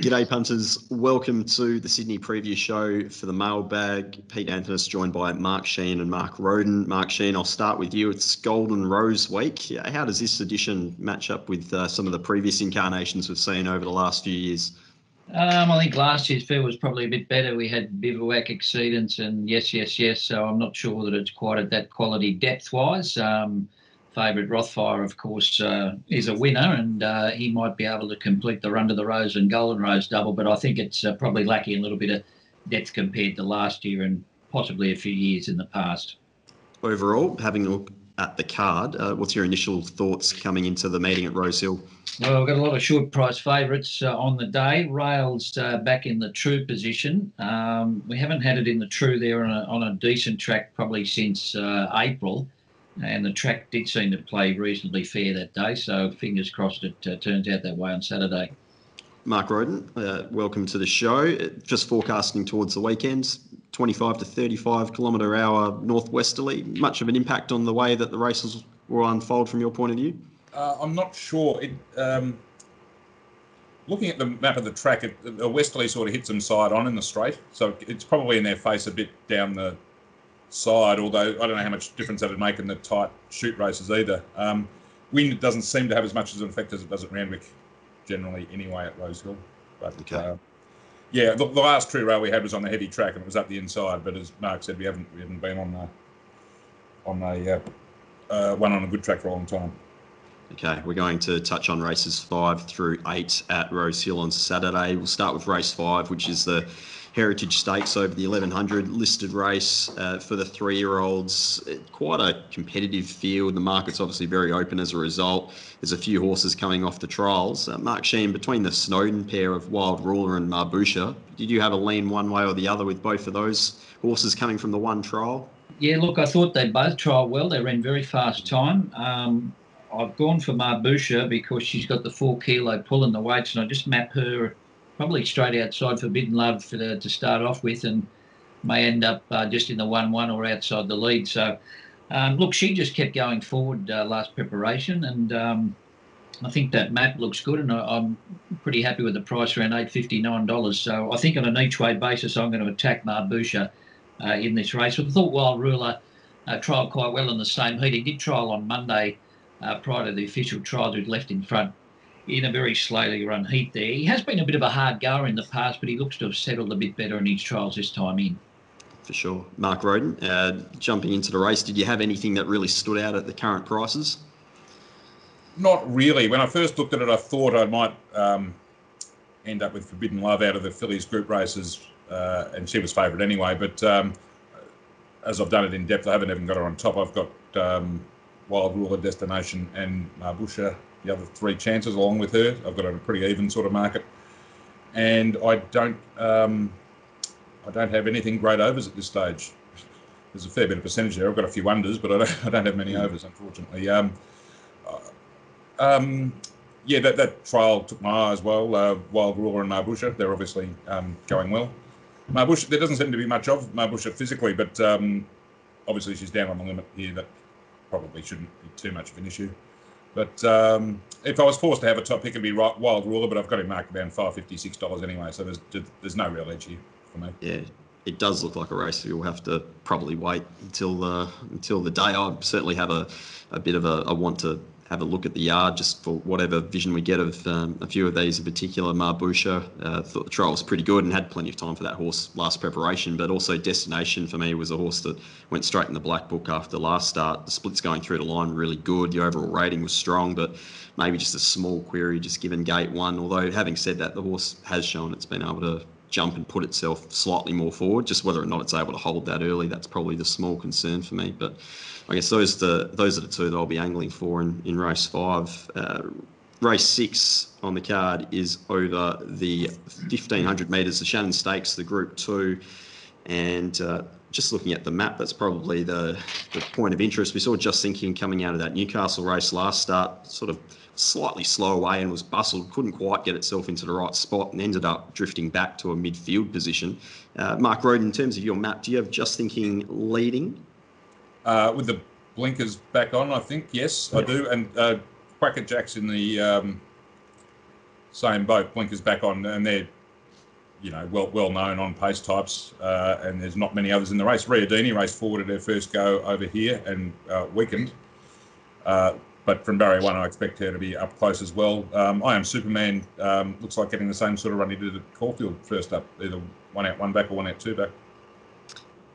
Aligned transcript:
G'day, 0.00 0.26
punters. 0.26 0.86
Welcome 0.88 1.44
to 1.44 1.78
the 1.78 1.88
Sydney 1.88 2.18
preview 2.18 2.56
show 2.56 3.06
for 3.10 3.26
the 3.26 3.34
mailbag. 3.34 4.26
Pete 4.28 4.48
Anthony 4.48 4.78
joined 4.78 5.12
by 5.12 5.34
Mark 5.34 5.66
Sheen 5.66 6.00
and 6.00 6.10
Mark 6.10 6.38
Roden. 6.38 6.88
Mark 6.88 7.10
Sheen, 7.10 7.36
I'll 7.36 7.44
start 7.44 7.78
with 7.78 7.92
you. 7.92 8.08
It's 8.08 8.34
Golden 8.34 8.86
Rose 8.86 9.28
Week. 9.28 9.60
How 9.84 10.06
does 10.06 10.18
this 10.18 10.40
edition 10.40 10.96
match 10.98 11.30
up 11.30 11.50
with 11.50 11.70
uh, 11.74 11.86
some 11.86 12.06
of 12.06 12.12
the 12.12 12.18
previous 12.18 12.62
incarnations 12.62 13.28
we've 13.28 13.36
seen 13.36 13.66
over 13.66 13.84
the 13.84 13.90
last 13.90 14.24
few 14.24 14.32
years? 14.32 14.72
Um, 15.34 15.70
I 15.70 15.78
think 15.78 15.94
last 15.94 16.30
year's 16.30 16.46
fair 16.46 16.62
was 16.62 16.76
probably 16.76 17.04
a 17.04 17.08
bit 17.08 17.28
better. 17.28 17.54
We 17.54 17.68
had 17.68 18.00
bivouac 18.00 18.46
exceedance 18.46 19.18
and 19.18 19.50
yes, 19.50 19.74
yes, 19.74 19.98
yes. 19.98 20.22
So 20.22 20.46
I'm 20.46 20.58
not 20.58 20.74
sure 20.74 21.04
that 21.04 21.12
it's 21.12 21.30
quite 21.30 21.58
at 21.58 21.68
that 21.72 21.90
quality 21.90 22.32
depth 22.32 22.72
wise. 22.72 23.18
Um, 23.18 23.68
favourite 24.14 24.48
Rothfire, 24.48 25.04
of 25.04 25.16
course, 25.16 25.60
uh, 25.60 25.94
is 26.08 26.28
a 26.28 26.34
winner, 26.34 26.74
and 26.74 27.02
uh, 27.02 27.30
he 27.30 27.50
might 27.50 27.76
be 27.76 27.86
able 27.86 28.08
to 28.08 28.16
complete 28.16 28.60
the 28.60 28.70
run 28.70 28.88
to 28.88 28.94
the 28.94 29.06
Rose 29.06 29.36
and 29.36 29.50
Golden 29.50 29.82
Rose 29.82 30.08
double. 30.08 30.32
But 30.32 30.46
I 30.46 30.56
think 30.56 30.78
it's 30.78 31.04
uh, 31.04 31.14
probably 31.14 31.44
lacking 31.44 31.78
a 31.78 31.82
little 31.82 31.98
bit 31.98 32.10
of 32.10 32.22
depth 32.68 32.92
compared 32.92 33.36
to 33.36 33.42
last 33.42 33.84
year 33.84 34.02
and 34.02 34.24
possibly 34.50 34.92
a 34.92 34.96
few 34.96 35.12
years 35.12 35.48
in 35.48 35.56
the 35.56 35.66
past. 35.66 36.16
Overall, 36.82 37.36
having 37.38 37.66
a 37.66 37.70
look 37.70 37.90
at 38.18 38.36
the 38.36 38.44
card, 38.44 38.96
uh, 38.96 39.14
what's 39.14 39.34
your 39.34 39.44
initial 39.44 39.82
thoughts 39.82 40.32
coming 40.32 40.64
into 40.64 40.88
the 40.88 40.98
meeting 40.98 41.24
at 41.24 41.34
Rosehill? 41.34 41.80
Well, 42.20 42.38
we've 42.38 42.48
got 42.48 42.58
a 42.58 42.62
lot 42.62 42.74
of 42.74 42.82
short 42.82 43.12
price 43.12 43.38
favourites 43.38 44.02
uh, 44.02 44.18
on 44.18 44.36
the 44.36 44.46
day. 44.46 44.86
Rails 44.88 45.56
uh, 45.56 45.78
back 45.78 46.04
in 46.04 46.18
the 46.18 46.30
true 46.32 46.66
position. 46.66 47.32
Um, 47.38 48.02
we 48.06 48.18
haven't 48.18 48.42
had 48.42 48.58
it 48.58 48.68
in 48.68 48.78
the 48.78 48.88
true 48.88 49.18
there 49.18 49.44
on 49.44 49.50
a, 49.50 49.62
on 49.64 49.84
a 49.84 49.94
decent 49.94 50.38
track 50.38 50.74
probably 50.74 51.04
since 51.04 51.54
April 51.94 52.46
and 53.02 53.24
the 53.24 53.32
track 53.32 53.70
did 53.70 53.88
seem 53.88 54.10
to 54.10 54.18
play 54.18 54.52
reasonably 54.56 55.04
fair 55.04 55.32
that 55.34 55.54
day. 55.54 55.74
So 55.74 56.10
fingers 56.10 56.50
crossed 56.50 56.84
it 56.84 56.94
uh, 57.06 57.16
turns 57.16 57.48
out 57.48 57.62
that 57.62 57.76
way 57.76 57.92
on 57.92 58.02
Saturday. 58.02 58.52
Mark 59.24 59.50
Roden, 59.50 59.90
uh, 59.96 60.24
welcome 60.30 60.64
to 60.66 60.78
the 60.78 60.86
show. 60.86 61.36
Just 61.62 61.88
forecasting 61.88 62.44
towards 62.44 62.74
the 62.74 62.80
weekends, 62.80 63.40
25 63.72 64.18
to 64.18 64.24
35 64.24 64.94
kilometre 64.94 65.36
hour 65.36 65.78
northwesterly. 65.82 66.62
Much 66.62 67.02
of 67.02 67.08
an 67.08 67.16
impact 67.16 67.52
on 67.52 67.64
the 67.64 67.72
way 67.72 67.94
that 67.94 68.10
the 68.10 68.18
races 68.18 68.64
will 68.88 69.08
unfold 69.08 69.48
from 69.48 69.60
your 69.60 69.70
point 69.70 69.92
of 69.92 69.98
view? 69.98 70.18
Uh, 70.54 70.76
I'm 70.80 70.94
not 70.94 71.14
sure. 71.14 71.62
It, 71.62 71.72
um, 71.96 72.38
looking 73.86 74.08
at 74.08 74.18
the 74.18 74.26
map 74.26 74.56
of 74.56 74.64
the 74.64 74.72
track, 74.72 75.04
it, 75.04 75.16
the 75.38 75.48
westerly 75.48 75.86
sort 75.86 76.08
of 76.08 76.14
hits 76.14 76.28
them 76.28 76.40
side 76.40 76.72
on 76.72 76.86
in 76.86 76.94
the 76.94 77.02
straight, 77.02 77.38
so 77.52 77.76
it's 77.80 78.04
probably 78.04 78.38
in 78.38 78.44
their 78.44 78.56
face 78.56 78.86
a 78.86 78.90
bit 78.90 79.10
down 79.28 79.52
the 79.52 79.76
side, 80.50 80.98
although 80.98 81.30
I 81.40 81.46
don't 81.46 81.56
know 81.56 81.62
how 81.62 81.68
much 81.68 81.94
difference 81.96 82.20
that 82.20 82.30
would 82.30 82.38
make 82.38 82.58
in 82.58 82.66
the 82.66 82.74
tight 82.76 83.10
shoot 83.30 83.56
races 83.58 83.90
either. 83.90 84.22
Um, 84.36 84.68
wind 85.12 85.40
doesn't 85.40 85.62
seem 85.62 85.88
to 85.88 85.94
have 85.94 86.04
as 86.04 86.14
much 86.14 86.34
of 86.34 86.42
an 86.42 86.48
effect 86.48 86.72
as 86.72 86.82
it 86.82 86.90
does 86.90 87.04
at 87.04 87.12
Randwick 87.12 87.42
generally 88.06 88.48
anyway 88.52 88.86
at 88.86 88.98
Rosehill. 88.98 89.36
But 89.80 89.98
okay. 90.00 90.16
uh, 90.16 90.36
yeah, 91.12 91.34
the, 91.34 91.46
the, 91.46 91.60
last 91.60 91.90
true 91.90 92.04
rail 92.04 92.20
we 92.20 92.30
had 92.30 92.42
was 92.42 92.54
on 92.54 92.62
the 92.62 92.68
heavy 92.68 92.88
track 92.88 93.14
and 93.14 93.22
it 93.22 93.26
was 93.26 93.36
up 93.36 93.48
the 93.48 93.58
inside. 93.58 94.04
But 94.04 94.16
as 94.16 94.32
Mark 94.40 94.62
said, 94.62 94.78
we 94.78 94.84
haven't 94.84 95.06
we 95.14 95.20
haven't 95.20 95.40
been 95.40 95.58
on 95.58 95.72
the, 95.72 95.88
on 97.06 97.22
a 97.22 97.52
uh, 97.52 97.60
uh, 98.30 98.56
one 98.56 98.72
on 98.72 98.84
a 98.84 98.86
good 98.86 99.02
track 99.02 99.20
for 99.20 99.28
a 99.28 99.32
long 99.32 99.46
time. 99.46 99.72
Okay, 100.52 100.82
we're 100.84 100.94
going 100.94 101.18
to 101.20 101.38
touch 101.40 101.70
on 101.70 101.80
races 101.80 102.18
five 102.18 102.62
through 102.62 102.98
eight 103.08 103.42
at 103.50 103.72
Rosehill 103.72 104.18
on 104.18 104.30
Saturday. 104.30 104.96
We'll 104.96 105.06
start 105.06 105.32
with 105.32 105.46
race 105.46 105.72
five, 105.72 106.10
which 106.10 106.28
is 106.28 106.44
the 106.44 106.66
Heritage 107.12 107.58
Stakes 107.58 107.96
over 107.96 108.14
the 108.14 108.26
1100 108.26 108.88
listed 108.88 109.32
race 109.32 109.90
uh, 109.96 110.18
for 110.18 110.36
the 110.36 110.44
three 110.44 110.76
year 110.76 110.98
olds. 110.98 111.68
Quite 111.92 112.20
a 112.20 112.42
competitive 112.50 113.06
field. 113.06 113.54
The 113.54 113.60
market's 113.60 114.00
obviously 114.00 114.26
very 114.26 114.50
open 114.50 114.80
as 114.80 114.92
a 114.92 114.96
result. 114.96 115.52
There's 115.80 115.92
a 115.92 115.98
few 115.98 116.20
horses 116.20 116.54
coming 116.54 116.84
off 116.84 116.98
the 116.98 117.06
trials. 117.06 117.68
Uh, 117.68 117.78
Mark 117.78 118.04
Sheen, 118.04 118.32
between 118.32 118.62
the 118.62 118.72
Snowden 118.72 119.24
pair 119.24 119.52
of 119.52 119.70
Wild 119.70 120.04
Ruler 120.04 120.36
and 120.36 120.50
Marbusha, 120.50 121.14
did 121.36 121.48
you 121.48 121.60
have 121.60 121.72
a 121.72 121.76
lean 121.76 122.08
one 122.08 122.30
way 122.30 122.44
or 122.44 122.54
the 122.54 122.66
other 122.66 122.84
with 122.84 123.02
both 123.02 123.26
of 123.28 123.32
those 123.32 123.84
horses 124.02 124.34
coming 124.34 124.58
from 124.58 124.72
the 124.72 124.78
one 124.78 125.00
trial? 125.00 125.48
Yeah, 125.78 125.98
look, 125.98 126.18
I 126.18 126.26
thought 126.26 126.54
they 126.54 126.68
both 126.68 126.96
trialled 126.96 127.30
well. 127.30 127.48
They 127.48 127.60
ran 127.60 127.82
very 127.82 128.02
fast 128.02 128.46
time. 128.46 128.92
Um, 128.94 129.54
I've 129.92 130.16
gone 130.16 130.40
for 130.40 130.52
Marbusha 130.52 131.28
because 131.28 131.62
she's 131.62 131.86
got 131.86 132.02
the 132.02 132.10
four 132.10 132.38
kilo 132.38 132.78
pull 132.80 133.04
in 133.04 133.12
the 133.12 133.20
weights, 133.20 133.54
and 133.54 133.64
I 133.64 133.66
just 133.66 133.86
map 133.86 134.12
her 134.12 134.54
probably 134.96 135.24
straight 135.24 135.60
outside 135.60 135.98
Forbidden 135.98 136.34
Love 136.34 136.64
for 136.64 136.76
the, 136.76 136.98
to 136.98 137.08
start 137.08 137.42
off 137.42 137.62
with, 137.62 137.84
and 137.84 138.06
may 138.62 138.84
end 138.84 139.04
up 139.04 139.22
uh, 139.30 139.46
just 139.46 139.70
in 139.70 139.78
the 139.78 139.86
one-one 139.86 140.30
or 140.30 140.44
outside 140.44 140.88
the 140.88 140.94
lead. 140.96 141.26
So, 141.26 141.56
um, 142.10 142.36
look, 142.36 142.52
she 142.52 142.74
just 142.74 142.94
kept 142.94 143.14
going 143.14 143.40
forward 143.40 143.90
uh, 143.90 144.04
last 144.04 144.34
preparation, 144.34 145.04
and 145.04 145.32
um, 145.32 145.76
I 146.44 146.50
think 146.50 146.72
that 146.72 146.92
map 146.92 147.18
looks 147.18 147.40
good, 147.40 147.60
and 147.60 147.72
I, 147.72 147.96
am 147.96 148.16
pretty 148.62 148.82
happy 148.82 149.02
with 149.02 149.14
the 149.14 149.20
price 149.20 149.56
around 149.56 149.72
eight 149.72 149.90
fifty 149.90 150.20
nine 150.20 150.46
dollars. 150.46 150.78
So 150.78 151.12
I 151.12 151.16
think 151.16 151.36
on 151.36 151.44
an 151.44 151.58
each 151.58 151.80
way 151.80 151.94
basis, 151.94 152.36
I'm 152.36 152.50
going 152.50 152.64
to 152.64 152.70
attack 152.70 153.04
Marbusha 153.04 153.70
uh, 154.22 154.32
in 154.34 154.54
this 154.54 154.74
race. 154.74 154.98
I 154.98 155.04
thought 155.08 155.32
Wild 155.32 155.60
Ruler 155.60 155.98
uh, 156.46 156.58
trialled 156.58 156.90
quite 156.90 157.12
well 157.12 157.30
in 157.30 157.38
the 157.38 157.44
same 157.44 157.78
heat. 157.78 157.94
He 157.94 158.02
did 158.02 158.20
trial 158.20 158.50
on 158.50 158.66
Monday 158.66 159.18
uh, 159.62 159.78
prior 159.78 160.06
to 160.06 160.12
the 160.12 160.24
official 160.24 160.60
trials, 160.60 160.94
who'd 160.94 161.08
left 161.08 161.30
in 161.30 161.42
front 161.42 161.72
in 162.28 162.44
a 162.44 162.52
very 162.52 162.74
slowly 162.74 163.24
run 163.24 163.44
heat 163.44 163.72
there. 163.72 163.92
He 163.92 164.04
has 164.04 164.22
been 164.22 164.40
a 164.40 164.44
bit 164.44 164.54
of 164.54 164.62
a 164.62 164.68
hard 164.68 165.00
goer 165.00 165.26
in 165.26 165.34
the 165.34 165.46
past, 165.50 165.80
but 165.80 165.88
he 165.88 165.98
looks 165.98 166.16
to 166.18 166.26
have 166.26 166.36
settled 166.36 166.72
a 166.72 166.76
bit 166.76 166.96
better 166.96 167.18
in 167.18 167.26
his 167.26 167.42
trials 167.42 167.76
this 167.76 167.90
time 167.90 168.18
in. 168.18 168.38
For 169.02 169.12
sure. 169.12 169.44
Mark 169.56 169.82
Roden, 169.82 170.22
uh, 170.22 170.62
jumping 170.78 171.12
into 171.12 171.32
the 171.32 171.38
race, 171.38 171.62
did 171.62 171.76
you 171.76 171.84
have 171.84 172.00
anything 172.00 172.34
that 172.34 172.46
really 172.46 172.68
stood 172.68 172.98
out 172.98 173.14
at 173.14 173.26
the 173.26 173.32
current 173.32 173.66
prices? 173.66 174.18
Not 175.56 175.92
really. 175.92 176.28
When 176.28 176.40
I 176.40 176.46
first 176.46 176.78
looked 176.78 176.94
at 176.94 177.02
it, 177.02 177.08
I 177.08 177.16
thought 177.16 177.56
I 177.56 177.64
might 177.64 177.94
um, 178.14 178.54
end 179.46 179.62
up 179.62 179.72
with 179.72 179.88
Forbidden 179.88 180.20
Love 180.20 180.42
out 180.42 180.54
of 180.54 180.62
the 180.62 180.70
fillies 180.70 181.04
group 181.04 181.28
races, 181.28 181.80
uh, 182.10 182.48
and 182.54 182.68
she 182.68 182.78
was 182.78 182.92
favourite 182.92 183.22
anyway. 183.22 183.54
But 183.54 183.82
um, 183.82 184.12
as 185.26 185.40
I've 185.40 185.50
done 185.50 185.64
it 185.64 185.74
in 185.74 185.86
depth, 185.86 186.06
I 186.06 186.12
haven't 186.12 186.30
even 186.30 186.46
got 186.46 186.56
her 186.56 186.62
on 186.62 186.76
top. 186.76 186.96
I've 186.96 187.14
got 187.14 187.30
um, 187.56 188.00
Wild 188.50 188.76
Ruler 188.76 188.98
Destination 188.98 189.68
and 189.74 190.10
Marbusha 190.20 190.76
the 191.04 191.12
other 191.12 191.24
three 191.24 191.56
chances 191.56 191.94
along 191.94 192.18
with 192.18 192.32
her. 192.32 192.56
I've 192.66 192.76
got 192.76 192.84
a 192.84 192.92
pretty 192.92 193.24
even 193.26 193.48
sort 193.48 193.66
of 193.66 193.72
market, 193.72 194.04
and 194.94 195.38
I 195.44 195.56
don't 195.56 195.96
um, 196.18 196.72
I 197.66 197.70
don't 197.70 197.90
have 197.90 198.06
anything 198.06 198.38
great 198.38 198.60
overs 198.60 198.86
at 198.86 198.94
this 198.96 199.06
stage. 199.06 199.52
There's 200.32 200.46
a 200.46 200.50
fair 200.50 200.68
bit 200.68 200.78
of 200.78 200.82
percentage 200.82 201.16
there. 201.16 201.28
I've 201.28 201.36
got 201.36 201.44
a 201.44 201.48
few 201.48 201.64
unders, 201.64 202.00
but 202.00 202.12
I 202.12 202.18
don't, 202.18 202.38
I 202.46 202.50
don't 202.50 202.66
have 202.66 202.76
many 202.76 202.96
overs, 202.96 203.24
unfortunately. 203.24 203.88
Um, 203.88 204.12
uh, 204.86 204.98
um, 205.78 206.32
yeah, 206.86 207.00
that, 207.00 207.16
that 207.16 207.44
trial 207.44 207.82
took 207.82 208.00
my 208.00 208.10
eye 208.10 208.32
as 208.32 208.42
well. 208.42 208.74
Uh, 208.74 208.96
Wild 209.10 209.36
Ruler 209.38 209.62
and 209.62 209.70
Marbusha, 209.70 210.16
they're 210.16 210.32
obviously 210.32 210.68
um, 210.86 211.16
going 211.26 211.50
well. 211.50 211.68
Marbusha, 212.32 212.68
there 212.68 212.78
doesn't 212.78 212.96
seem 212.96 213.10
to 213.10 213.18
be 213.18 213.26
much 213.26 213.48
of 213.48 213.72
Marbusha 213.72 214.12
physically, 214.12 214.52
but 214.52 214.78
um, 214.80 215.26
obviously 215.88 216.14
she's 216.14 216.30
down 216.30 216.48
on 216.48 216.58
the 216.58 216.64
limit 216.64 216.84
here. 216.96 217.12
That 217.12 217.26
probably 217.90 218.22
shouldn't 218.22 218.48
be 218.62 218.68
too 218.76 218.92
much 218.92 219.10
of 219.10 219.18
an 219.18 219.26
issue. 219.26 219.50
But 220.14 220.42
um, 220.44 221.00
if 221.24 221.38
I 221.38 221.44
was 221.44 221.56
forced 221.56 221.82
to 221.82 221.88
have 221.88 221.98
a 221.98 222.02
top 222.02 222.22
pick, 222.22 222.30
it'd 222.30 222.42
be 222.42 222.52
Wild 222.52 223.06
Ruler, 223.06 223.28
but 223.28 223.38
I've 223.38 223.46
got 223.46 223.60
it 223.60 223.68
marked 223.68 223.94
around 223.94 224.12
five 224.12 224.34
fifty 224.34 224.56
six 224.56 224.76
dollars 224.76 225.02
anyway, 225.02 225.30
so 225.30 225.44
there's 225.44 225.60
there's 226.00 226.16
no 226.16 226.28
real 226.28 226.50
edge 226.50 226.64
here 226.64 226.78
for 227.12 227.18
me. 227.18 227.28
Yeah, 227.40 227.60
it 228.06 228.18
does 228.18 228.42
look 228.42 228.56
like 228.56 228.70
a 228.70 228.74
race. 228.74 229.04
You'll 229.04 229.22
have 229.22 229.42
to 229.44 229.60
probably 229.84 230.16
wait 230.16 230.42
until 230.62 230.96
the 230.96 231.30
until 231.50 231.80
the 231.80 231.90
day. 231.90 232.02
I 232.02 232.36
certainly 232.40 232.74
have 232.74 232.90
a, 232.90 233.06
a 233.52 233.60
bit 233.60 233.74
of 233.74 233.84
a, 233.84 234.02
a 234.06 234.14
want 234.14 234.40
to 234.40 234.60
have 234.90 235.02
a 235.02 235.04
look 235.04 235.24
at 235.24 235.34
the 235.34 235.40
yard 235.40 235.76
just 235.76 236.02
for 236.02 236.16
whatever 236.18 236.58
vision 236.58 236.92
we 236.92 237.00
get 237.00 237.20
of 237.20 237.46
um, 237.46 237.78
a 237.80 237.86
few 237.86 238.08
of 238.08 238.14
these 238.14 238.40
in 238.40 238.44
particular. 238.44 238.92
Marbusha, 238.92 239.64
uh, 239.82 240.02
thought 240.02 240.24
the 240.24 240.30
trial 240.30 240.50
was 240.50 240.64
pretty 240.64 240.82
good 240.82 241.04
and 241.04 241.12
had 241.12 241.30
plenty 241.30 241.48
of 241.48 241.54
time 241.54 241.76
for 241.76 241.84
that 241.84 241.94
horse 241.94 242.30
last 242.34 242.60
preparation, 242.60 243.16
but 243.16 243.30
also 243.30 243.56
Destination 243.56 244.26
for 244.26 244.36
me 244.36 244.52
was 244.54 244.72
a 244.72 244.76
horse 244.76 245.00
that 245.02 245.16
went 245.50 245.64
straight 245.64 245.86
in 245.86 245.94
the 245.94 246.00
black 246.00 246.28
book 246.28 246.48
after 246.48 246.76
last 246.76 247.08
start. 247.08 247.46
The 247.46 247.52
splits 247.52 247.80
going 247.80 248.00
through 248.00 248.18
the 248.18 248.24
line 248.24 248.50
really 248.50 248.76
good. 248.76 249.12
The 249.12 249.24
overall 249.24 249.46
rating 249.46 249.80
was 249.82 249.92
strong, 249.92 250.34
but 250.34 250.56
maybe 250.96 251.18
just 251.18 251.36
a 251.36 251.38
small 251.38 251.82
query 251.84 252.18
just 252.18 252.40
given 252.40 252.64
gate 252.64 252.90
one. 252.90 253.18
Although 253.20 253.52
having 253.52 253.76
said 253.76 253.96
that, 253.98 254.16
the 254.16 254.22
horse 254.22 254.56
has 254.64 254.84
shown 254.84 255.12
it's 255.12 255.24
been 255.24 255.42
able 255.42 255.60
to 255.60 255.86
jump 256.10 256.36
and 256.36 256.46
put 256.46 256.64
itself 256.64 257.10
slightly 257.12 257.52
more 257.52 257.72
forward. 257.72 258.06
Just 258.06 258.24
whether 258.24 258.42
or 258.42 258.46
not 258.46 258.60
it's 258.60 258.74
able 258.74 258.92
to 258.92 258.98
hold 258.98 259.26
that 259.26 259.42
early, 259.42 259.66
that's 259.66 259.86
probably 259.86 260.16
the 260.16 260.24
small 260.24 260.56
concern 260.56 261.02
for 261.02 261.14
me. 261.14 261.34
But 261.36 261.56
I 262.08 262.14
guess 262.14 262.28
those 262.28 262.58
the 262.58 262.90
those 262.92 263.16
are 263.16 263.22
the 263.22 263.28
two 263.28 263.48
that 263.48 263.56
I'll 263.56 263.66
be 263.66 263.78
angling 263.78 264.10
for 264.10 264.42
in, 264.42 264.60
in 264.64 264.78
race 264.78 265.06
five. 265.06 265.70
Uh, 265.74 266.02
race 266.60 266.84
six 266.84 267.48
on 267.62 267.74
the 267.74 267.80
card 267.80 268.26
is 268.32 268.58
over 268.68 269.18
the 269.24 269.68
1500 269.68 270.70
metres, 270.70 270.98
the 270.98 271.04
Shannon 271.04 271.32
Stakes, 271.32 271.74
the 271.74 271.84
Group 271.84 272.16
Two, 272.16 272.58
and 273.26 273.80
uh, 273.80 274.02
just 274.30 274.52
looking 274.52 274.72
at 274.72 274.84
the 274.84 274.90
map, 274.90 275.18
that's 275.18 275.32
probably 275.32 275.82
the, 275.82 276.18
the 276.52 276.60
point 276.72 276.94
of 276.94 277.00
interest. 277.00 277.34
We 277.34 277.40
saw 277.40 277.56
Just 277.56 277.82
Thinking 277.82 278.14
coming 278.14 278.44
out 278.44 278.54
of 278.54 278.60
that 278.60 278.74
Newcastle 278.74 279.24
race 279.24 279.52
last 279.52 279.82
start, 279.82 280.26
sort 280.26 280.50
of 280.50 280.58
slightly 280.94 281.44
slow 281.44 281.72
away 281.72 282.02
and 282.02 282.10
was 282.10 282.22
bustled, 282.22 282.70
couldn't 282.72 282.92
quite 282.92 283.24
get 283.24 283.34
itself 283.34 283.68
into 283.68 283.86
the 283.86 283.92
right 283.92 284.14
spot 284.14 284.52
and 284.52 284.60
ended 284.60 284.84
up 284.84 285.12
drifting 285.14 285.48
back 285.48 285.76
to 285.78 285.92
a 285.92 285.96
midfield 285.96 286.52
position. 286.52 286.98
Uh, 287.36 287.56
Mark 287.58 287.82
Roden, 287.82 288.06
in 288.06 288.12
terms 288.12 288.36
of 288.36 288.44
your 288.44 288.56
map, 288.56 288.82
do 288.82 288.90
you 288.90 288.96
have 288.98 289.10
Just 289.10 289.36
Thinking 289.36 289.84
leading? 289.88 290.62
Uh, 291.44 291.72
with 291.74 291.86
the 291.86 291.98
blinkers 292.36 292.76
back 292.76 293.14
on, 293.14 293.32
I 293.32 293.38
think, 293.38 293.68
yes, 293.72 294.14
I 294.14 294.22
do. 294.22 294.48
And 294.50 294.68
uh, 294.76 294.98
Quacker 295.40 295.62
Jack's 295.62 295.96
in 295.96 296.06
the 296.06 296.40
um, 296.40 296.80
same 298.12 298.44
boat. 298.44 298.72
Blinkers 298.74 299.00
back 299.00 299.24
on, 299.24 299.44
and 299.46 299.66
they're 299.66 299.88
you 300.82 300.90
know 300.90 301.06
well 301.12 301.28
well 301.28 301.50
known 301.50 301.78
on 301.78 301.94
pace 301.94 302.20
types, 302.20 302.74
uh, 302.80 303.18
and 303.22 303.40
there's 303.42 303.56
not 303.56 303.74
many 303.74 303.92
others 303.92 304.10
in 304.10 304.18
the 304.18 304.24
race. 304.24 304.44
Riadini 304.44 304.96
raced 304.96 305.18
forward 305.18 305.42
at 305.42 305.48
her 305.48 305.58
first 305.58 305.92
go 305.92 306.20
over 306.22 306.46
here 306.46 306.82
and 306.86 307.12
uh, 307.30 307.46
weakened. 307.54 307.92
Uh, 308.86 309.14
but 309.46 309.64
from 309.64 309.78
barrier 309.78 310.02
one, 310.02 310.16
I 310.16 310.26
expect 310.26 310.58
her 310.58 310.70
to 310.70 310.78
be 310.78 310.96
up 310.96 311.18
close 311.18 311.42
as 311.42 311.52
well. 311.52 311.84
Um, 311.94 312.22
I 312.22 312.36
am 312.36 312.44
Superman. 312.44 313.02
Um, 313.18 313.56
looks 313.60 313.76
like 313.76 313.90
getting 313.90 314.08
the 314.08 314.14
same 314.14 314.36
sort 314.36 314.52
of 314.52 314.60
run 314.60 314.70
he 314.70 314.76
did 314.76 314.96
at 314.96 315.14
Caulfield 315.14 315.56
first 315.62 315.92
up, 315.92 316.06
either 316.22 316.40
one 316.72 316.86
out, 316.86 316.98
one 316.98 317.12
back, 317.12 317.30
or 317.30 317.34
one 317.34 317.48
out, 317.48 317.58
two 317.58 317.74
back. 317.74 317.90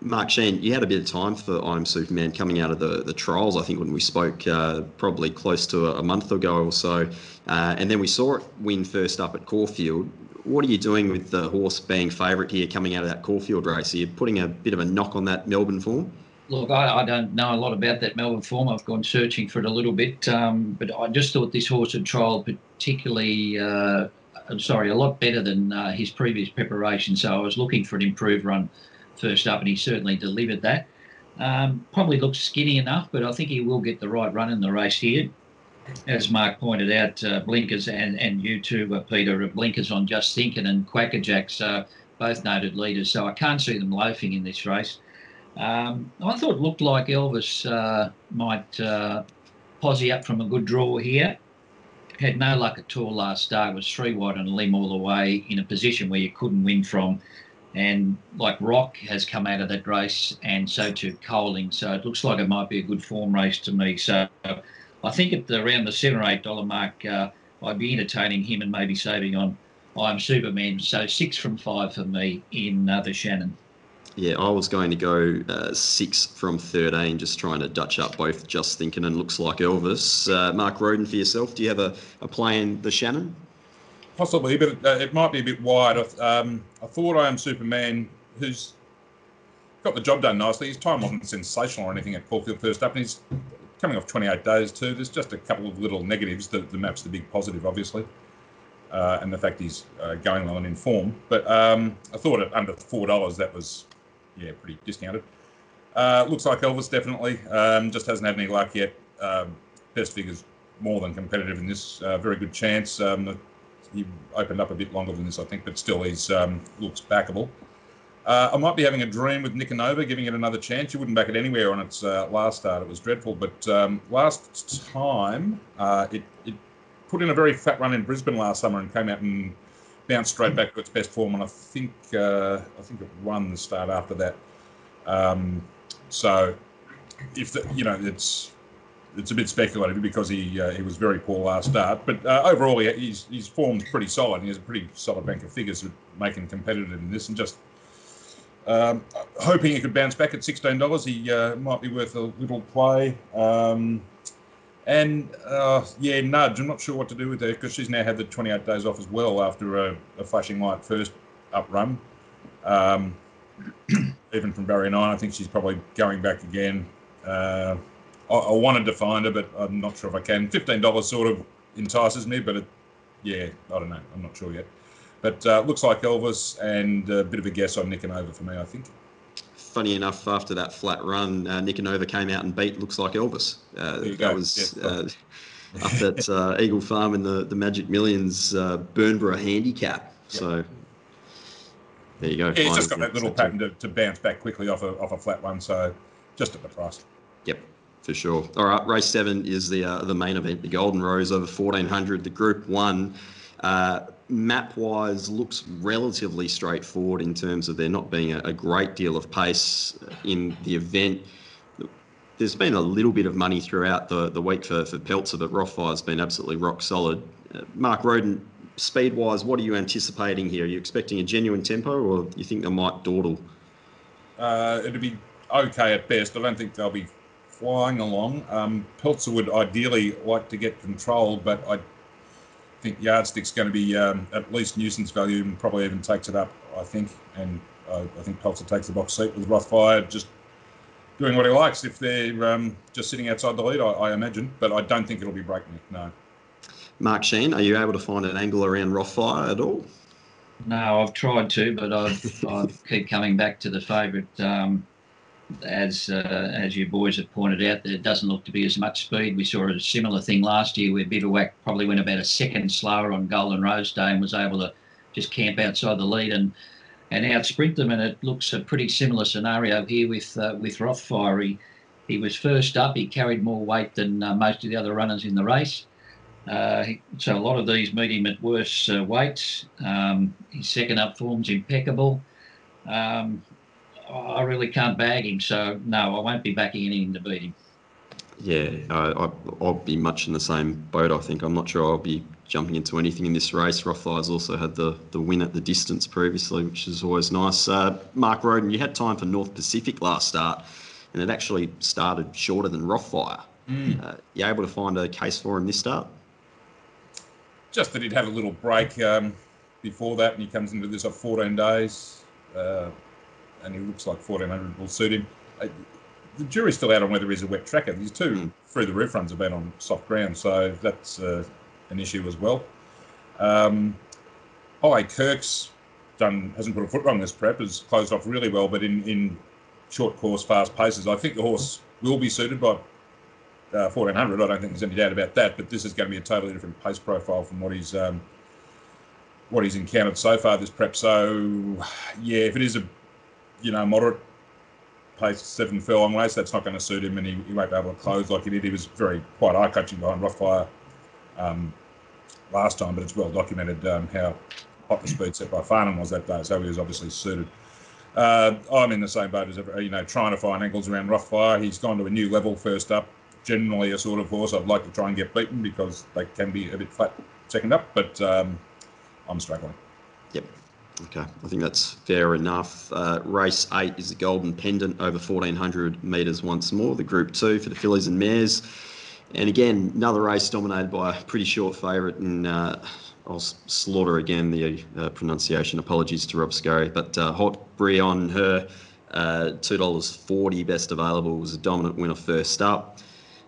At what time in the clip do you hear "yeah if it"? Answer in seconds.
342.21-342.61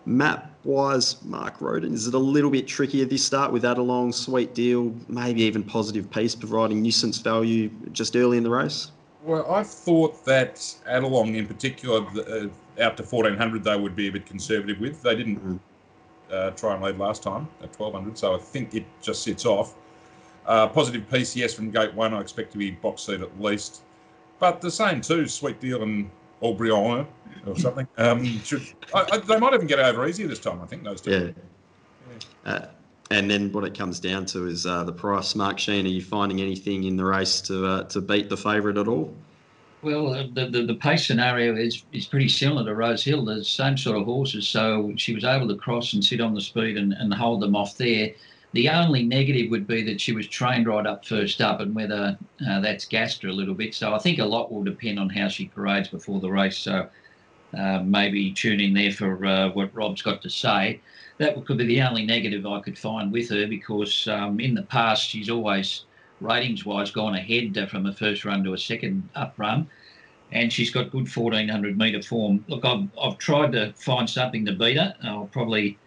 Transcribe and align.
Map 0.08 0.50
wise, 0.64 1.22
Mark 1.24 1.60
Roden, 1.60 1.92
is 1.92 2.06
it 2.06 2.14
a 2.14 2.18
little 2.18 2.50
bit 2.50 2.66
trickier 2.66 3.04
this 3.04 3.22
start 3.22 3.52
with 3.52 3.60
that 3.60 3.76
a 3.76 3.82
long 3.82 4.10
sweet 4.10 4.54
deal, 4.54 4.94
maybe 5.06 5.42
even 5.42 5.62
positive 5.62 6.10
piece 6.10 6.34
providing 6.34 6.80
nuisance 6.80 7.18
value 7.18 7.70
just 7.92 8.16
early 8.16 8.38
in 8.38 8.42
the 8.42 8.48
race? 8.48 8.90
Well, 9.22 9.50
I 9.52 9.62
thought 9.62 10.24
that 10.24 10.56
Adelong 10.88 11.36
in 11.36 11.46
particular, 11.46 12.06
uh, 12.06 12.48
out 12.82 12.96
to 12.96 13.02
1400, 13.02 13.62
they 13.62 13.76
would 13.78 13.94
be 13.94 14.08
a 14.08 14.12
bit 14.12 14.24
conservative 14.24 14.80
with. 14.80 15.02
They 15.02 15.14
didn't 15.14 15.46
Mhm. 15.46 15.58
uh, 16.32 16.50
try 16.52 16.74
and 16.74 16.82
lead 16.82 16.98
last 16.98 17.22
time 17.22 17.46
at 17.62 17.72
1200, 17.72 18.16
so 18.16 18.34
I 18.34 18.38
think 18.38 18.74
it 18.74 18.86
just 19.02 19.22
sits 19.22 19.44
off. 19.44 19.74
Uh, 20.46 20.68
positive 20.68 21.08
piece, 21.10 21.36
yes, 21.36 21.52
from 21.52 21.70
gate 21.70 21.92
one. 21.92 22.14
I 22.14 22.20
expect 22.20 22.52
to 22.52 22.58
be 22.58 22.70
box 22.70 23.02
seat 23.02 23.20
at 23.20 23.40
least. 23.40 23.82
But 24.38 24.62
the 24.62 24.70
same 24.70 25.02
too, 25.02 25.26
Sweet 25.26 25.60
Deal 25.60 25.82
and 25.82 26.10
Aubryon 26.42 27.06
or 27.46 27.56
something. 27.56 27.86
Um, 27.96 28.24
should, 28.42 28.62
I, 28.94 29.06
I, 29.12 29.18
they 29.18 29.38
might 29.38 29.54
even 29.54 29.66
get 29.66 29.78
over 29.78 30.06
easier 30.06 30.28
this 30.28 30.40
time, 30.40 30.60
I 30.60 30.66
think, 30.66 30.84
those 30.84 31.00
two. 31.00 31.34
Yeah. 32.44 32.50
Uh, 32.50 32.66
and 33.10 33.30
then 33.30 33.50
what 33.52 33.64
it 33.64 33.76
comes 33.76 34.00
down 34.00 34.26
to 34.26 34.46
is 34.46 34.66
uh, 34.66 34.84
the 34.84 34.92
price. 34.92 35.34
Mark 35.34 35.58
Sheen, 35.58 35.86
are 35.86 35.88
you 35.88 36.02
finding 36.02 36.40
anything 36.40 36.84
in 36.84 36.96
the 36.96 37.04
race 37.04 37.40
to 37.42 37.66
uh, 37.66 37.84
to 37.84 38.00
beat 38.00 38.28
the 38.28 38.36
favourite 38.36 38.76
at 38.76 38.86
all? 38.86 39.14
Well, 39.80 40.12
uh, 40.12 40.26
the, 40.32 40.46
the, 40.46 40.62
the 40.66 40.74
pace 40.74 41.06
scenario 41.06 41.54
is, 41.54 41.84
is 41.92 42.06
pretty 42.06 42.28
similar 42.28 42.64
to 42.64 42.74
Rose 42.74 43.04
Hill. 43.04 43.24
They're 43.24 43.36
the 43.36 43.44
same 43.44 43.76
sort 43.76 43.96
of 43.96 44.04
horses. 44.04 44.48
So 44.48 44.92
she 44.96 45.14
was 45.14 45.24
able 45.24 45.46
to 45.48 45.54
cross 45.54 45.92
and 45.92 46.04
sit 46.04 46.20
on 46.20 46.34
the 46.34 46.40
speed 46.40 46.76
and, 46.76 46.92
and 46.94 47.14
hold 47.14 47.40
them 47.40 47.54
off 47.54 47.76
there. 47.76 48.10
The 48.52 48.70
only 48.70 49.02
negative 49.02 49.50
would 49.50 49.66
be 49.66 49.82
that 49.82 50.00
she 50.00 50.12
was 50.12 50.26
trained 50.26 50.66
right 50.66 50.86
up 50.86 51.04
first 51.04 51.40
up 51.42 51.60
and 51.60 51.74
whether 51.74 52.18
uh, 52.48 52.60
that's 52.60 52.86
gassed 52.86 53.22
her 53.22 53.28
a 53.28 53.32
little 53.32 53.54
bit. 53.54 53.74
So 53.74 53.94
I 53.94 53.98
think 53.98 54.18
a 54.18 54.24
lot 54.24 54.50
will 54.50 54.64
depend 54.64 54.98
on 54.98 55.10
how 55.10 55.28
she 55.28 55.48
parades 55.48 55.88
before 55.88 56.20
the 56.20 56.30
race. 56.30 56.56
So 56.56 56.88
uh, 57.56 57.80
maybe 57.84 58.32
tune 58.32 58.60
in 58.60 58.72
there 58.72 58.92
for 58.92 59.24
uh, 59.26 59.50
what 59.50 59.74
Rob's 59.74 60.02
got 60.02 60.22
to 60.22 60.30
say. 60.30 60.80
That 61.18 61.44
could 61.44 61.58
be 61.58 61.66
the 61.66 61.82
only 61.82 62.06
negative 62.06 62.46
I 62.46 62.60
could 62.60 62.78
find 62.78 63.12
with 63.12 63.28
her 63.30 63.46
because 63.46 64.08
um, 64.08 64.40
in 64.40 64.54
the 64.54 64.62
past 64.62 65.08
she's 65.08 65.28
always 65.28 65.84
ratings 66.20 66.64
wise 66.64 66.90
gone 66.90 67.14
ahead 67.14 67.56
uh, 67.58 67.66
from 67.66 67.86
a 67.86 67.92
first 67.92 68.24
run 68.24 68.44
to 68.44 68.54
a 68.54 68.58
second 68.58 69.08
up 69.14 69.34
run. 69.36 69.68
And 70.32 70.52
she's 70.52 70.70
got 70.70 70.90
good 70.90 71.14
1400 71.14 71.78
metre 71.78 72.02
form. 72.02 72.44
Look, 72.48 72.64
I've, 72.64 72.88
I've 73.00 73.18
tried 73.18 73.52
to 73.52 73.72
find 73.74 74.08
something 74.08 74.44
to 74.46 74.52
beat 74.52 74.76
her. 74.76 74.94
I'll 75.02 75.28
probably 75.32 75.78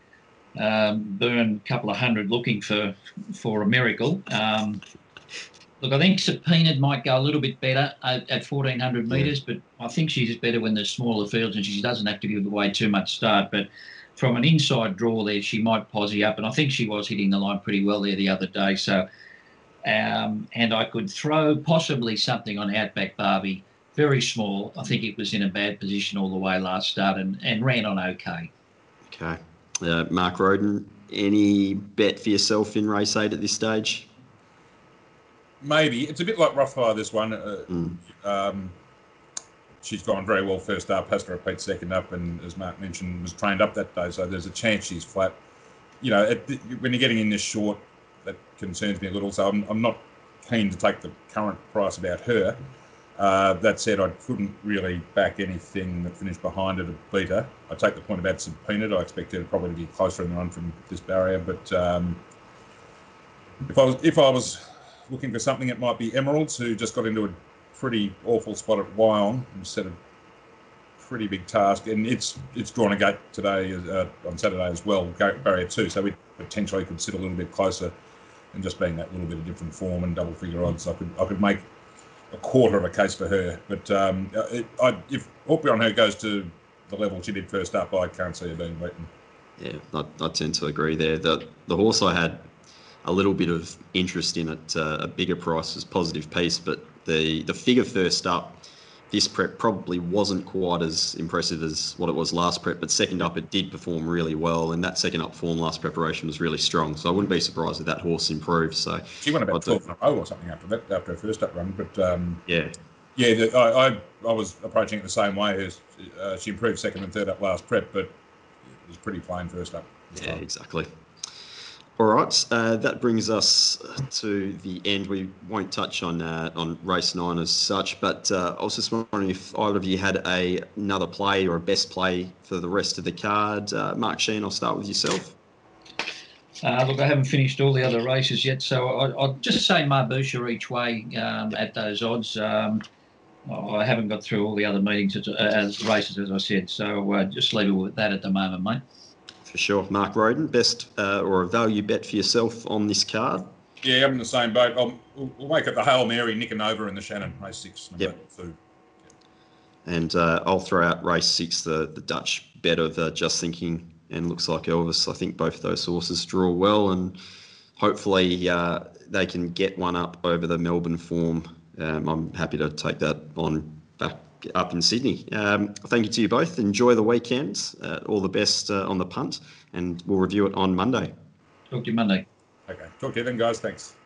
um, 0.59 1.03
burn 1.17 1.61
a 1.63 1.67
couple 1.67 1.89
of 1.89 1.97
hundred 1.97 2.29
looking 2.29 2.61
for 2.61 2.95
for 3.33 3.61
a 3.61 3.65
miracle. 3.65 4.21
Um, 4.31 4.81
look, 5.81 5.93
I 5.93 5.99
think 5.99 6.19
Subpoenaed 6.19 6.79
might 6.79 7.03
go 7.03 7.17
a 7.17 7.21
little 7.21 7.41
bit 7.41 7.59
better 7.59 7.93
at, 8.03 8.29
at 8.29 8.45
1400 8.45 9.07
Yeah. 9.07 9.15
metres, 9.15 9.39
but 9.39 9.57
I 9.79 9.87
think 9.87 10.09
she's 10.09 10.35
better 10.37 10.59
when 10.59 10.73
there's 10.73 10.91
smaller 10.91 11.27
fields 11.27 11.55
and 11.55 11.65
she 11.65 11.81
doesn't 11.81 12.05
have 12.05 12.19
to 12.19 12.27
give 12.27 12.45
away 12.45 12.71
too 12.71 12.89
much 12.89 13.15
start. 13.15 13.51
But 13.51 13.67
from 14.15 14.35
an 14.35 14.43
inside 14.43 14.97
draw 14.97 15.23
there, 15.23 15.41
she 15.41 15.61
might 15.61 15.89
posse 15.89 16.23
up, 16.23 16.37
and 16.37 16.45
I 16.45 16.51
think 16.51 16.71
she 16.71 16.87
was 16.87 17.07
hitting 17.07 17.29
the 17.29 17.39
line 17.39 17.59
pretty 17.59 17.83
well 17.83 18.01
there 18.01 18.15
the 18.15 18.29
other 18.29 18.47
day. 18.47 18.75
So, 18.75 19.07
um, 19.85 20.47
and 20.53 20.73
I 20.73 20.85
could 20.85 21.09
throw 21.09 21.55
possibly 21.55 22.15
something 22.15 22.59
on 22.59 22.75
Outback 22.75 23.17
Barbie, 23.17 23.63
very 23.95 24.21
small. 24.21 24.73
I 24.77 24.83
think 24.83 25.03
it 25.03 25.17
was 25.17 25.33
in 25.33 25.41
a 25.43 25.49
bad 25.49 25.79
position 25.79 26.17
all 26.17 26.29
the 26.29 26.37
way 26.37 26.59
last 26.59 26.89
start 26.89 27.17
and, 27.17 27.39
and 27.43 27.65
ran 27.65 27.85
on 27.85 27.97
okay. 27.97 28.51
Okay. 29.07 29.41
Uh, 29.81 30.05
Mark 30.09 30.39
Roden, 30.39 30.87
any 31.11 31.73
bet 31.73 32.19
for 32.19 32.29
yourself 32.29 32.75
in 32.77 32.87
race 32.89 33.15
eight 33.15 33.33
at 33.33 33.41
this 33.41 33.53
stage? 33.53 34.07
Maybe. 35.61 36.07
It's 36.07 36.21
a 36.21 36.25
bit 36.25 36.39
like 36.39 36.55
Rough 36.55 36.75
Roughfire, 36.75 36.95
this 36.95 37.13
one. 37.13 37.33
Uh, 37.33 37.65
Mm. 37.69 37.95
um, 38.23 38.69
she's 39.81 40.03
gone 40.03 40.25
very 40.25 40.43
well 40.45 40.59
first 40.59 40.89
up, 40.91 41.09
has 41.09 41.23
to 41.23 41.31
repeat 41.31 41.61
second 41.61 41.91
up, 41.93 42.11
and 42.13 42.41
as 42.43 42.57
Mark 42.57 42.79
mentioned, 42.79 43.21
was 43.21 43.33
trained 43.33 43.61
up 43.61 43.73
that 43.75 43.93
day, 43.95 44.09
so 44.11 44.25
there's 44.25 44.45
a 44.45 44.51
chance 44.51 44.85
she's 44.85 45.03
flat. 45.03 45.33
You 46.01 46.11
know, 46.11 46.23
it, 46.23 46.47
when 46.79 46.91
you're 46.93 46.99
getting 46.99 47.19
in 47.19 47.29
this 47.29 47.41
short, 47.41 47.77
that 48.25 48.35
concerns 48.57 49.01
me 49.01 49.07
a 49.07 49.11
little. 49.11 49.31
So 49.31 49.47
I'm, 49.47 49.63
I'm 49.69 49.81
not 49.81 49.97
keen 50.49 50.69
to 50.69 50.77
take 50.77 51.01
the 51.01 51.11
current 51.31 51.59
price 51.73 51.97
about 51.97 52.21
her. 52.21 52.55
Uh, 53.17 53.53
that 53.53 53.79
said, 53.79 53.99
I 53.99 54.09
couldn't 54.09 54.55
really 54.63 55.01
back 55.13 55.39
anything 55.39 56.03
that 56.03 56.17
finished 56.17 56.41
behind 56.41 56.79
her 56.79 56.85
a 56.85 57.25
her. 57.27 57.47
I 57.69 57.75
take 57.75 57.93
the 57.93 58.01
point 58.01 58.19
about 58.19 58.41
subpoenaed. 58.41 58.93
I 58.93 59.01
expect 59.01 59.31
to 59.31 59.43
probably 59.43 59.71
be 59.71 59.85
closer 59.87 60.23
in 60.23 60.31
the 60.31 60.35
run 60.35 60.49
from 60.49 60.73
this 60.89 60.99
barrier, 60.99 61.37
but 61.37 61.71
um, 61.73 62.15
if 63.69 63.77
I 63.77 63.83
was 63.83 64.03
if 64.03 64.17
I 64.17 64.29
was 64.29 64.65
looking 65.11 65.31
for 65.31 65.39
something, 65.39 65.69
it 65.69 65.79
might 65.79 65.99
be 65.99 66.15
Emeralds, 66.15 66.57
who 66.57 66.73
just 66.73 66.95
got 66.95 67.05
into 67.05 67.25
a 67.25 67.29
pretty 67.75 68.15
awful 68.25 68.55
spot 68.55 68.79
at 68.79 68.85
Wyong 68.95 69.43
and 69.53 69.67
set 69.67 69.85
a 69.85 69.91
pretty 70.99 71.27
big 71.27 71.45
task. 71.45 71.87
And 71.87 72.07
it's 72.07 72.39
it's 72.55 72.71
drawn 72.71 72.93
a 72.93 72.95
gate 72.95 73.17
today 73.33 73.75
uh, 73.75 74.05
on 74.27 74.37
Saturday 74.37 74.63
as 74.65 74.85
well, 74.85 75.05
barrier 75.17 75.67
two, 75.67 75.89
so 75.89 76.01
we 76.01 76.13
potentially 76.37 76.85
could 76.85 76.99
sit 76.99 77.13
a 77.13 77.17
little 77.17 77.35
bit 77.35 77.51
closer. 77.51 77.91
And 78.53 78.61
just 78.61 78.79
being 78.79 78.97
that 78.97 79.11
little 79.13 79.27
bit 79.27 79.37
of 79.37 79.45
different 79.45 79.73
form 79.73 80.03
and 80.03 80.15
double 80.15 80.33
figure 80.33 80.65
odds, 80.65 80.87
I 80.87 80.93
could 80.93 81.09
I 81.19 81.25
could 81.25 81.41
make 81.41 81.59
a 82.33 82.37
quarter 82.37 82.77
of 82.77 82.85
a 82.85 82.89
case 82.89 83.13
for 83.15 83.27
her. 83.27 83.59
But 83.67 83.89
um, 83.91 84.29
it, 84.51 84.65
I, 84.81 84.97
if 85.09 85.27
Aubrey 85.47 85.71
on 85.71 85.81
her 85.81 85.91
goes 85.91 86.15
to 86.15 86.49
the 86.89 86.95
level 86.95 87.21
she 87.21 87.31
did 87.31 87.49
first 87.49 87.75
up, 87.75 87.93
I 87.93 88.07
can't 88.07 88.35
see 88.35 88.49
her 88.49 88.55
being 88.55 88.75
beaten. 88.75 89.07
Yeah, 89.59 89.77
I, 89.93 90.05
I 90.23 90.29
tend 90.29 90.55
to 90.55 90.67
agree 90.67 90.95
there. 90.95 91.17
The 91.17 91.47
the 91.67 91.75
horse 91.75 92.01
I 92.01 92.13
had 92.13 92.39
a 93.05 93.11
little 93.11 93.33
bit 93.33 93.49
of 93.49 93.75
interest 93.93 94.37
in 94.37 94.49
at 94.49 94.75
uh, 94.75 94.97
a 95.01 95.07
bigger 95.07 95.35
price 95.35 95.75
was 95.75 95.83
Positive 95.83 96.29
Piece, 96.29 96.59
but 96.59 96.85
the 97.05 97.43
the 97.43 97.53
figure 97.53 97.83
first 97.83 98.27
up 98.27 98.57
this 99.11 99.27
prep 99.27 99.57
probably 99.57 99.99
wasn't 99.99 100.45
quite 100.45 100.81
as 100.81 101.15
impressive 101.15 101.61
as 101.63 101.93
what 101.97 102.09
it 102.09 102.13
was 102.13 102.31
last 102.31 102.63
prep, 102.63 102.79
but 102.79 102.89
second 102.89 103.21
up 103.21 103.37
it 103.37 103.51
did 103.51 103.69
perform 103.69 104.07
really 104.07 104.35
well, 104.35 104.71
and 104.71 104.83
that 104.83 104.97
second 104.97 105.21
up 105.21 105.35
form 105.35 105.59
last 105.59 105.81
preparation 105.81 106.27
was 106.27 106.39
really 106.39 106.57
strong. 106.57 106.95
So 106.95 107.09
I 107.09 107.11
wouldn't 107.11 107.29
be 107.29 107.41
surprised 107.41 107.81
if 107.81 107.85
that 107.87 107.99
horse 107.99 108.29
improved. 108.29 108.73
So 108.73 109.01
She 109.19 109.31
went 109.31 109.43
about 109.43 109.57
I'd 109.57 109.63
12 109.63 109.83
in 109.83 109.89
a 109.91 109.97
row 110.01 110.17
or 110.17 110.25
something 110.25 110.49
after 110.49 110.67
that, 110.67 110.89
after 110.89 111.11
her 111.11 111.17
first 111.17 111.43
up 111.43 111.53
run. 111.53 111.73
But 111.75 111.99
um, 111.99 112.41
yeah, 112.47 112.69
yeah, 113.17 113.33
the, 113.33 113.57
I, 113.57 113.89
I, 113.89 113.97
I 114.27 114.31
was 114.31 114.55
approaching 114.63 114.99
it 114.99 115.03
the 115.03 115.09
same 115.09 115.35
way 115.35 115.65
as 115.65 115.81
uh, 116.19 116.37
she 116.37 116.51
improved 116.51 116.79
second 116.79 117.03
and 117.03 117.11
third 117.11 117.27
up 117.27 117.41
last 117.41 117.67
prep, 117.67 117.91
but 117.91 118.05
it 118.05 118.11
was 118.87 118.97
pretty 118.97 119.19
plain 119.19 119.49
first 119.49 119.75
up. 119.75 119.83
Yeah, 120.21 120.35
exactly. 120.35 120.85
All 121.99 122.07
right, 122.07 122.45
uh, 122.49 122.77
that 122.77 122.99
brings 122.99 123.29
us 123.29 123.77
to 124.11 124.53
the 124.63 124.81
end. 124.85 125.05
We 125.05 125.29
won't 125.47 125.71
touch 125.71 126.01
on 126.01 126.21
uh, 126.21 126.49
on 126.55 126.79
race 126.83 127.13
nine 127.13 127.37
as 127.37 127.51
such, 127.51 128.01
but 128.01 128.31
uh, 128.31 128.55
I 128.59 128.63
was 128.63 128.75
just 128.75 128.91
wondering 128.91 129.29
if 129.29 129.57
either 129.59 129.77
of 129.77 129.83
you 129.83 129.99
had 129.99 130.21
a 130.25 130.61
another 130.77 131.05
play 131.05 131.45
or 131.47 131.57
a 131.57 131.59
best 131.59 131.91
play 131.91 132.31
for 132.43 132.57
the 132.59 132.67
rest 132.67 132.97
of 132.97 133.03
the 133.03 133.11
card. 133.11 133.71
Uh, 133.71 133.93
Mark 133.95 134.19
Sheen, 134.19 134.43
I'll 134.43 134.49
start 134.49 134.77
with 134.77 134.87
yourself. 134.87 135.35
Uh, 136.63 136.85
look, 136.87 136.99
I 136.99 137.07
haven't 137.07 137.25
finished 137.25 137.61
all 137.61 137.73
the 137.73 137.83
other 137.83 138.03
races 138.03 138.43
yet, 138.45 138.61
so 138.61 138.87
I, 138.87 139.09
I'll 139.11 139.33
just 139.33 139.67
say 139.67 139.83
Marbusha 139.83 140.49
each 140.51 140.69
way 140.69 141.05
um, 141.17 141.53
at 141.55 141.73
those 141.73 142.01
odds. 142.01 142.37
Um, 142.37 142.81
I 143.51 143.83
haven't 143.83 144.07
got 144.07 144.23
through 144.23 144.45
all 144.45 144.55
the 144.55 144.65
other 144.65 144.81
meetings 144.81 145.15
as, 145.15 145.27
as 145.27 145.85
races, 145.85 146.19
as 146.19 146.31
I 146.31 146.37
said, 146.37 146.69
so 146.69 147.13
uh, 147.13 147.23
just 147.25 147.53
leave 147.53 147.69
it 147.69 147.71
with 147.71 147.95
that 147.95 148.13
at 148.13 148.21
the 148.21 148.29
moment, 148.29 148.63
mate. 148.63 148.81
For 149.51 149.57
sure, 149.57 149.85
Mark 149.89 150.15
Roden, 150.15 150.47
best 150.47 150.87
uh, 150.97 151.21
or 151.23 151.41
a 151.41 151.47
value 151.47 151.81
bet 151.81 152.05
for 152.05 152.15
yourself 152.15 152.65
on 152.67 152.87
this 152.87 153.03
card. 153.03 153.43
Yeah, 153.83 154.05
I'm 154.05 154.13
in 154.13 154.17
the 154.17 154.23
same 154.23 154.53
boat. 154.53 154.77
I'll, 154.77 154.97
we'll, 155.15 155.49
make 155.49 155.67
it 155.67 155.75
the 155.75 155.83
Hail 155.83 156.05
Mary, 156.05 156.33
Nicanova, 156.35 156.51
and 156.51 156.57
Nova, 156.59 156.87
and 156.87 156.97
the 156.97 157.01
Shannon 157.01 157.33
race 157.43 157.57
six. 157.57 157.91
Number 157.91 158.05
Yep. 158.05 158.29
two. 158.37 158.53
And 159.87 160.15
uh, 160.15 160.41
I'll 160.45 160.61
throw 160.61 160.87
out 160.87 161.03
race 161.03 161.25
six, 161.25 161.63
the, 161.63 161.91
the 161.93 161.99
Dutch 161.99 162.49
bet 162.61 162.79
of 162.79 162.97
uh, 162.97 163.11
just 163.11 163.41
thinking, 163.41 163.91
and 164.09 164.29
looks 164.29 164.47
like 164.47 164.63
Elvis. 164.63 165.11
I 165.11 165.13
think 165.13 165.35
both 165.35 165.61
those 165.61 165.83
horses 165.83 166.23
draw 166.23 166.49
well, 166.49 166.91
and 166.91 167.17
hopefully 167.75 168.47
uh, 168.47 168.79
they 169.09 169.25
can 169.25 169.49
get 169.49 169.77
one 169.77 169.97
up 169.97 170.15
over 170.23 170.47
the 170.47 170.57
Melbourne 170.57 170.97
form. 170.97 171.43
Um, 171.77 172.07
I'm 172.07 172.33
happy 172.33 172.57
to 172.57 172.69
take 172.69 172.99
that 172.99 173.19
on 173.35 173.80
up 174.55 174.73
in 174.73 174.81
Sydney. 174.81 175.31
Um, 175.31 175.73
thank 175.73 176.05
you 176.05 176.11
to 176.11 176.21
you 176.21 176.29
both. 176.29 176.59
Enjoy 176.59 176.95
the 176.95 177.03
weekend. 177.03 177.75
Uh, 177.81 177.99
all 178.07 178.21
the 178.21 178.29
best 178.29 178.69
uh, 178.69 178.87
on 178.87 178.97
the 178.97 179.05
punt, 179.05 179.39
and 179.73 180.03
we'll 180.05 180.19
review 180.19 180.45
it 180.45 180.53
on 180.55 180.75
Monday. 180.75 181.13
Talk 181.69 181.83
to 181.83 181.89
you 181.89 181.95
Monday. 181.95 182.25
Okay. 182.69 182.85
Talk 182.99 183.13
to 183.13 183.19
you 183.19 183.23
then, 183.25 183.37
guys. 183.37 183.59
Thanks. 183.59 183.95